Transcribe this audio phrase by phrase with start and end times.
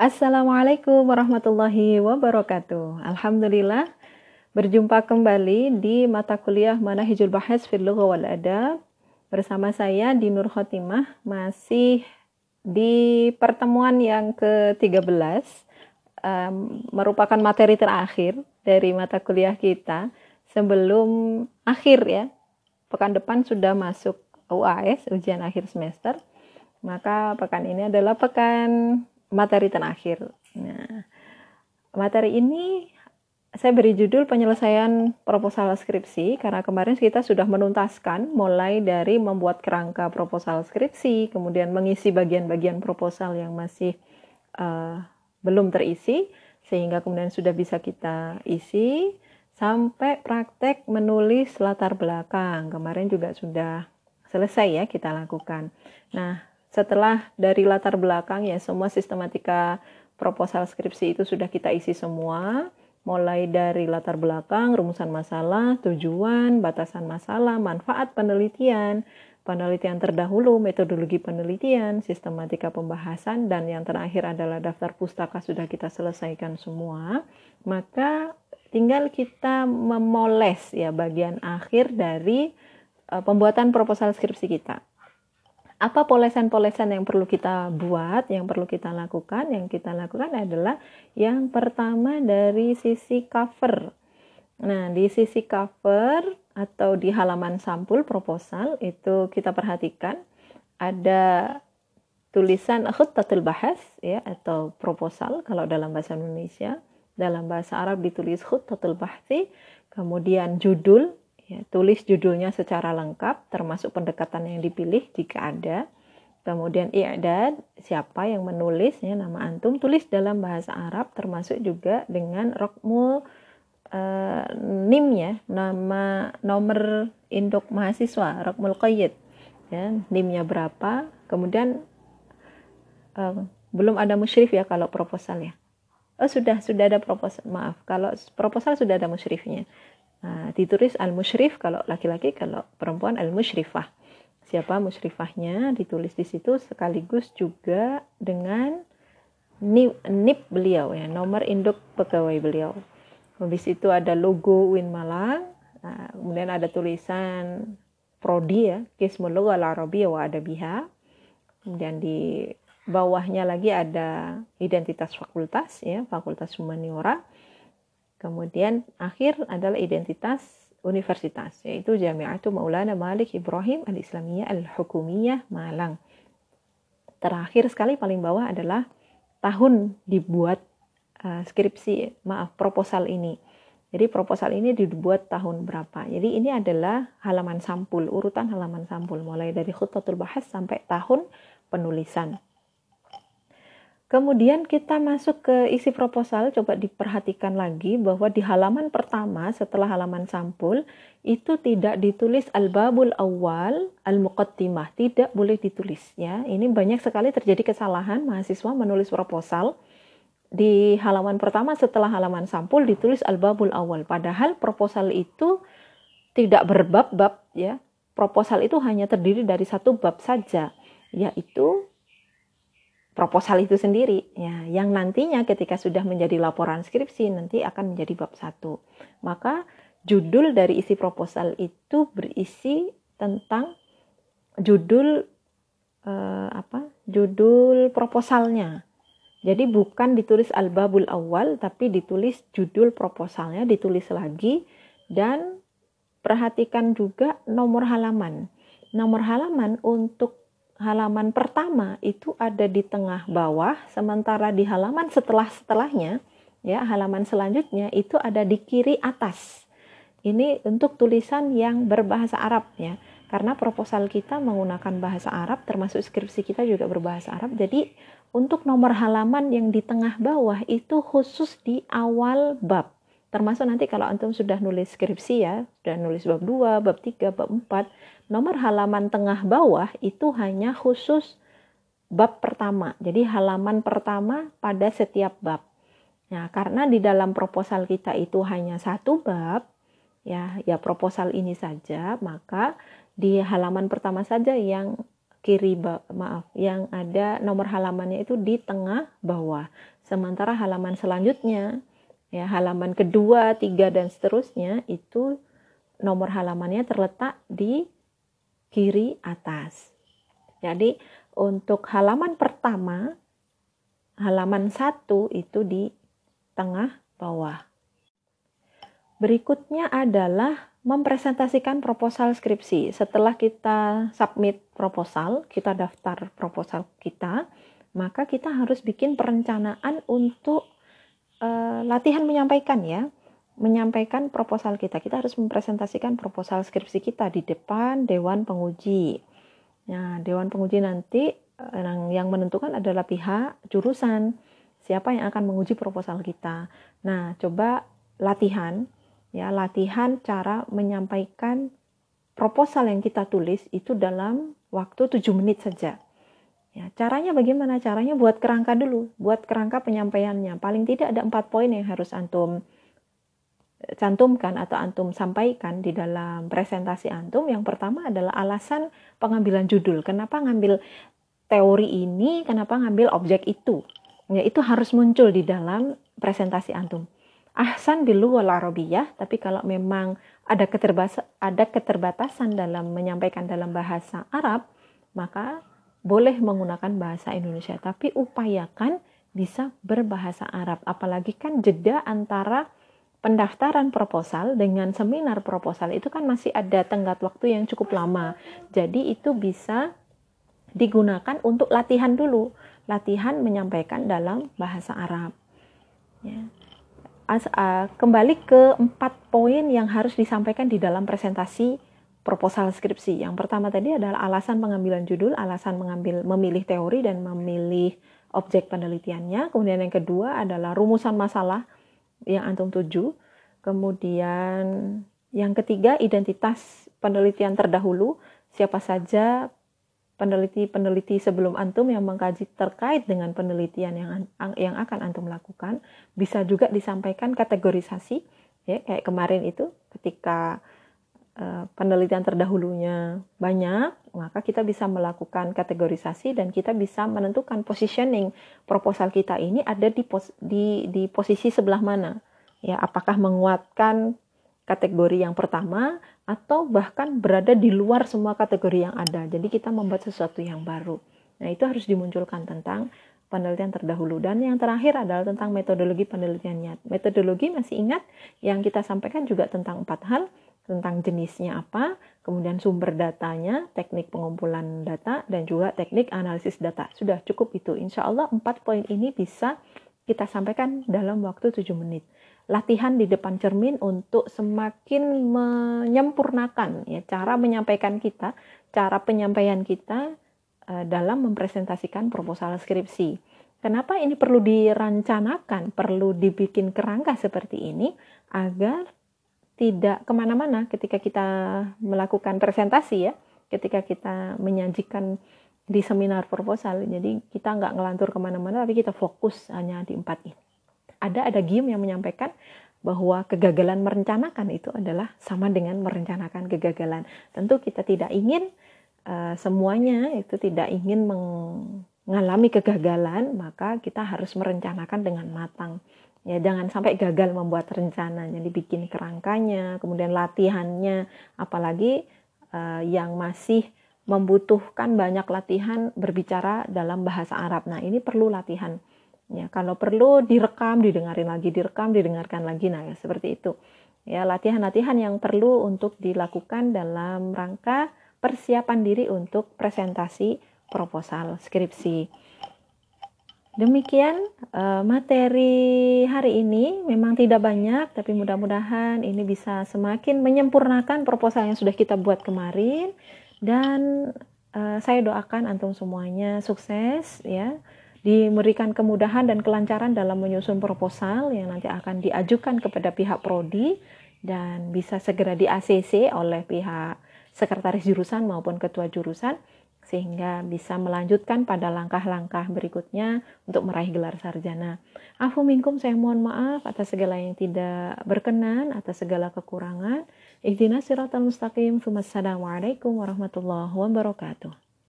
[0.00, 3.04] Assalamualaikum warahmatullahi wabarakatuh.
[3.04, 3.84] Alhamdulillah
[4.56, 8.80] berjumpa kembali di mata kuliah Manahijul Bahas fil wal Adab
[9.28, 12.00] bersama saya di Nur Khotimah masih
[12.64, 15.44] di pertemuan yang ke-13
[16.24, 20.08] um, merupakan materi terakhir dari mata kuliah kita
[20.56, 22.24] sebelum akhir ya.
[22.88, 24.16] Pekan depan sudah masuk
[24.48, 26.16] UAS, ujian akhir semester.
[26.80, 30.28] Maka pekan ini adalah pekan materi terakhir.
[30.58, 31.06] Nah,
[31.94, 32.90] materi ini
[33.50, 40.06] saya beri judul penyelesaian proposal skripsi karena kemarin kita sudah menuntaskan mulai dari membuat kerangka
[40.14, 43.98] proposal skripsi, kemudian mengisi bagian-bagian proposal yang masih
[44.54, 45.02] uh,
[45.42, 46.30] belum terisi,
[46.70, 49.18] sehingga kemudian sudah bisa kita isi
[49.58, 52.70] sampai praktek menulis latar belakang.
[52.70, 53.90] Kemarin juga sudah
[54.30, 55.74] selesai ya kita lakukan.
[56.14, 59.82] Nah, setelah dari latar belakang ya semua sistematika
[60.14, 62.70] proposal skripsi itu sudah kita isi semua,
[63.02, 69.02] mulai dari latar belakang, rumusan masalah, tujuan, batasan masalah, manfaat penelitian,
[69.42, 76.60] penelitian terdahulu, metodologi penelitian, sistematika pembahasan, dan yang terakhir adalah daftar pustaka sudah kita selesaikan
[76.60, 77.24] semua,
[77.64, 78.36] maka
[78.70, 82.52] tinggal kita memoles ya bagian akhir dari
[83.10, 84.84] uh, pembuatan proposal skripsi kita
[85.80, 89.48] apa polesan-polesan yang perlu kita buat, yang perlu kita lakukan?
[89.48, 90.76] Yang kita lakukan adalah
[91.16, 93.88] yang pertama dari sisi cover.
[94.60, 100.20] Nah, di sisi cover atau di halaman sampul proposal itu kita perhatikan
[100.76, 101.56] ada
[102.28, 106.76] tulisan khuttatul bahas ya atau proposal kalau dalam bahasa Indonesia.
[107.16, 109.48] Dalam bahasa Arab ditulis khuttatul bahsi,
[109.92, 111.12] kemudian judul
[111.50, 115.90] Ya, tulis judulnya secara lengkap, termasuk pendekatan yang dipilih jika ada.
[116.46, 123.26] Kemudian i'dad, siapa yang menulisnya, nama antum, tulis dalam bahasa Arab, termasuk juga dengan rokmul
[123.90, 129.10] uh, nim ya, nama nomor induk mahasiswa, rokmul qayyid.
[129.74, 131.82] Ya, nimnya berapa, kemudian
[133.18, 133.42] uh,
[133.74, 135.52] belum ada musyrif ya kalau proposal ya.
[136.14, 139.66] Oh sudah, sudah ada proposal, maaf, kalau proposal sudah ada musyrifnya.
[140.20, 143.88] Nah, ditulis al-musyrif kalau laki-laki, kalau perempuan al-musyrifah.
[144.50, 148.82] Siapa musyrifahnya ditulis di situ sekaligus juga dengan
[149.62, 152.72] nip, nip beliau ya, nomor induk pegawai beliau.
[153.40, 155.48] Habis itu ada logo Win Malang,
[155.80, 157.76] nah, kemudian ada tulisan
[158.20, 160.84] prodi ya, Kismul Lugha al-Arabiyyah wa Adabiha.
[161.64, 162.48] Kemudian di
[162.84, 167.22] bawahnya lagi ada identitas fakultas ya, Fakultas Humaniora
[168.20, 170.44] Kemudian akhir adalah identitas
[170.84, 175.96] universitas, yaitu Jami'atu Maulana Malik Ibrahim Al-Islamiyah Al-Hukumiyah Malang.
[177.20, 178.88] Terakhir sekali paling bawah adalah
[179.40, 180.60] tahun dibuat
[181.24, 183.40] uh, skripsi, maaf, proposal ini.
[183.90, 186.06] Jadi proposal ini dibuat tahun berapa.
[186.06, 191.26] Jadi ini adalah halaman sampul, urutan halaman sampul mulai dari khutatul bahas sampai tahun
[191.72, 192.38] penulisan.
[194.10, 200.26] Kemudian kita masuk ke isi proposal, coba diperhatikan lagi bahwa di halaman pertama setelah halaman
[200.26, 200.82] sampul
[201.22, 206.42] itu tidak ditulis al-babul awal al-muqaddimah, tidak boleh ditulis ya.
[206.42, 209.78] Ini banyak sekali terjadi kesalahan mahasiswa menulis proposal
[210.50, 215.62] di halaman pertama setelah halaman sampul ditulis al-babul awal, padahal proposal itu
[216.34, 217.78] tidak berbab-bab ya.
[218.18, 220.74] Proposal itu hanya terdiri dari satu bab saja,
[221.14, 221.86] yaitu
[223.20, 228.32] proposal itu sendiri ya yang nantinya ketika sudah menjadi laporan skripsi nanti akan menjadi bab
[228.32, 228.80] satu.
[229.20, 229.68] Maka
[230.08, 232.88] judul dari isi proposal itu berisi
[233.20, 233.76] tentang
[234.56, 235.28] judul
[236.08, 238.88] eh, apa judul proposalnya.
[239.44, 244.64] Jadi bukan ditulis al-babul awal tapi ditulis judul proposalnya ditulis lagi
[245.12, 245.60] dan
[246.24, 248.48] perhatikan juga nomor halaman.
[248.96, 250.40] Nomor halaman untuk
[250.80, 256.24] halaman pertama itu ada di tengah bawah, sementara di halaman setelah-setelahnya,
[256.64, 259.68] ya, halaman selanjutnya itu ada di kiri atas.
[260.20, 263.00] Ini untuk tulisan yang berbahasa Arab ya.
[263.30, 267.54] Karena proposal kita menggunakan bahasa Arab, termasuk skripsi kita juga berbahasa Arab.
[267.54, 267.94] Jadi
[268.34, 272.99] untuk nomor halaman yang di tengah bawah itu khusus di awal bab.
[273.30, 277.48] Termasuk nanti kalau antum sudah nulis skripsi ya, sudah nulis bab 2, bab 3, bab
[277.48, 277.86] 4,
[278.26, 281.38] nomor halaman tengah bawah itu hanya khusus
[282.10, 282.98] bab pertama.
[282.98, 285.62] Jadi halaman pertama pada setiap bab.
[286.30, 289.66] Nah, karena di dalam proposal kita itu hanya satu bab,
[290.26, 292.74] ya, ya proposal ini saja, maka
[293.14, 294.98] di halaman pertama saja yang
[295.40, 295.72] kiri
[296.12, 299.72] maaf yang ada nomor halamannya itu di tengah bawah
[300.04, 301.80] sementara halaman selanjutnya
[302.30, 305.38] ya halaman kedua tiga dan seterusnya itu
[306.00, 307.86] nomor halamannya terletak di
[308.70, 309.90] kiri atas
[310.62, 310.98] jadi
[311.34, 313.18] untuk halaman pertama
[314.18, 315.90] halaman satu itu di
[316.54, 317.66] tengah bawah
[319.20, 322.92] berikutnya adalah mempresentasikan proposal skripsi.
[322.96, 327.44] Setelah kita submit proposal, kita daftar proposal kita,
[327.92, 330.69] maka kita harus bikin perencanaan untuk
[331.40, 333.08] uh, latihan menyampaikan ya.
[333.60, 335.00] Menyampaikan proposal kita.
[335.04, 339.20] Kita harus mempresentasikan proposal skripsi kita di depan dewan penguji.
[339.92, 341.28] Nah, dewan penguji nanti
[341.60, 344.38] uh, yang menentukan adalah pihak jurusan.
[344.80, 346.72] Siapa yang akan menguji proposal kita.
[347.04, 347.84] Nah, coba
[348.20, 348.88] latihan
[349.30, 351.70] ya latihan cara menyampaikan
[352.34, 355.98] proposal yang kita tulis itu dalam waktu 7 menit saja.
[356.70, 357.82] Ya, caranya bagaimana?
[357.82, 360.62] Caranya buat kerangka dulu, buat kerangka penyampaiannya.
[360.62, 362.62] Paling tidak ada empat poin yang harus antum
[363.82, 367.50] eh, cantumkan atau antum sampaikan di dalam presentasi antum.
[367.50, 370.06] Yang pertama adalah alasan pengambilan judul.
[370.06, 370.78] Kenapa ngambil
[371.50, 372.46] teori ini?
[372.46, 373.82] Kenapa ngambil objek itu?
[374.30, 377.10] Ya, itu harus muncul di dalam presentasi antum
[377.60, 380.14] ahsan bil lughal arabiyah, tapi kalau memang
[380.46, 384.66] ada keterbatasan, ada keterbatasan dalam menyampaikan dalam bahasa Arab,
[385.14, 385.62] maka
[386.00, 389.00] boleh menggunakan bahasa Indonesia, tapi upayakan
[389.36, 390.80] bisa berbahasa Arab.
[390.88, 392.72] Apalagi kan jeda antara
[393.20, 398.34] pendaftaran proposal dengan seminar proposal itu kan masih ada tenggat waktu yang cukup lama.
[398.72, 399.92] Jadi itu bisa
[400.72, 402.56] digunakan untuk latihan dulu,
[402.88, 405.36] latihan menyampaikan dalam bahasa Arab.
[406.24, 406.48] Ya
[407.94, 411.78] kembali ke empat poin yang harus disampaikan di dalam presentasi
[412.20, 413.20] proposal skripsi.
[413.20, 417.96] Yang pertama tadi adalah alasan pengambilan judul, alasan mengambil memilih teori dan memilih
[418.36, 419.50] objek penelitiannya.
[419.50, 421.64] Kemudian yang kedua adalah rumusan masalah
[422.28, 423.16] yang antum tuju.
[423.60, 424.64] Kemudian
[425.32, 428.20] yang ketiga identitas penelitian terdahulu,
[428.52, 429.48] siapa saja
[430.20, 434.10] peneliti-peneliti sebelum antum yang mengkaji terkait dengan penelitian yang
[434.60, 435.80] yang akan antum lakukan
[436.12, 438.20] bisa juga disampaikan kategorisasi
[438.68, 440.60] ya kayak kemarin itu ketika
[441.72, 448.34] penelitian terdahulunya banyak maka kita bisa melakukan kategorisasi dan kita bisa menentukan positioning
[448.68, 452.20] proposal kita ini ada di pos, di di posisi sebelah mana
[452.60, 454.14] ya apakah menguatkan
[454.70, 455.98] kategori yang pertama
[456.30, 459.26] atau bahkan berada di luar semua kategori yang ada.
[459.26, 461.02] Jadi kita membuat sesuatu yang baru.
[461.42, 462.86] Nah, itu harus dimunculkan tentang
[463.26, 464.22] penelitian terdahulu.
[464.22, 466.86] Dan yang terakhir adalah tentang metodologi penelitiannya.
[466.86, 468.06] Metodologi masih ingat
[468.46, 470.30] yang kita sampaikan juga tentang empat hal,
[470.68, 476.86] tentang jenisnya apa, kemudian sumber datanya, teknik pengumpulan data, dan juga teknik analisis data.
[476.94, 477.74] Sudah cukup itu.
[477.74, 479.58] Insya Allah empat poin ini bisa
[480.06, 482.02] kita sampaikan dalam waktu 7 menit
[482.50, 488.34] latihan di depan cermin untuk semakin menyempurnakan ya cara menyampaikan kita,
[488.74, 490.18] cara penyampaian kita
[490.66, 493.22] uh, dalam mempresentasikan proposal skripsi.
[493.62, 497.94] Kenapa ini perlu dirancanakan, perlu dibikin kerangka seperti ini
[498.34, 498.88] agar
[499.60, 501.26] tidak ke mana-mana ketika kita
[501.84, 503.14] melakukan presentasi ya,
[503.52, 505.20] ketika kita menyajikan
[505.68, 506.80] di seminar proposal.
[506.88, 510.40] Jadi kita nggak ngelantur ke mana-mana, tapi kita fokus hanya di empat ini
[511.00, 512.30] ada ada Gium yang menyampaikan
[512.80, 517.04] bahwa kegagalan merencanakan itu adalah sama dengan merencanakan kegagalan.
[517.32, 518.48] Tentu kita tidak ingin
[519.04, 525.84] uh, semuanya itu tidak ingin mengalami kegagalan, maka kita harus merencanakan dengan matang.
[526.20, 528.28] Ya, jangan sampai gagal membuat rencana.
[528.28, 531.08] Jadi bikin kerangkanya, kemudian latihannya,
[531.40, 532.04] apalagi
[532.52, 533.64] uh, yang masih
[534.04, 537.64] membutuhkan banyak latihan berbicara dalam bahasa Arab.
[537.64, 538.76] Nah, ini perlu latihan
[539.30, 542.66] Ya, kalau perlu direkam, didengarin lagi, direkam, didengarkan lagi.
[542.66, 543.54] Nah, ya, seperti itu.
[544.02, 552.10] Ya, latihan-latihan yang perlu untuk dilakukan dalam rangka persiapan diri untuk presentasi proposal skripsi.
[553.60, 554.24] Demikian
[554.56, 556.80] uh, materi hari ini.
[556.88, 562.96] Memang tidak banyak tapi mudah-mudahan ini bisa semakin menyempurnakan proposal yang sudah kita buat kemarin.
[563.36, 564.10] Dan
[564.56, 567.60] uh, saya doakan antum semuanya sukses ya.
[568.00, 573.76] Diberikan kemudahan dan kelancaran dalam menyusun proposal yang nanti akan diajukan kepada pihak prodi
[574.24, 576.96] dan bisa segera di ACC oleh pihak
[577.36, 579.36] sekretaris jurusan maupun ketua jurusan
[579.84, 584.78] sehingga bisa melanjutkan pada langkah-langkah berikutnya untuk meraih gelar sarjana.
[585.18, 590.06] Afu minkum saya mohon maaf atas segala yang tidak berkenan, atas segala kekurangan.
[590.46, 591.82] Ihdinas siratal mustaqim.
[591.82, 594.69] Wassalamualaikum warahmatullahi wabarakatuh.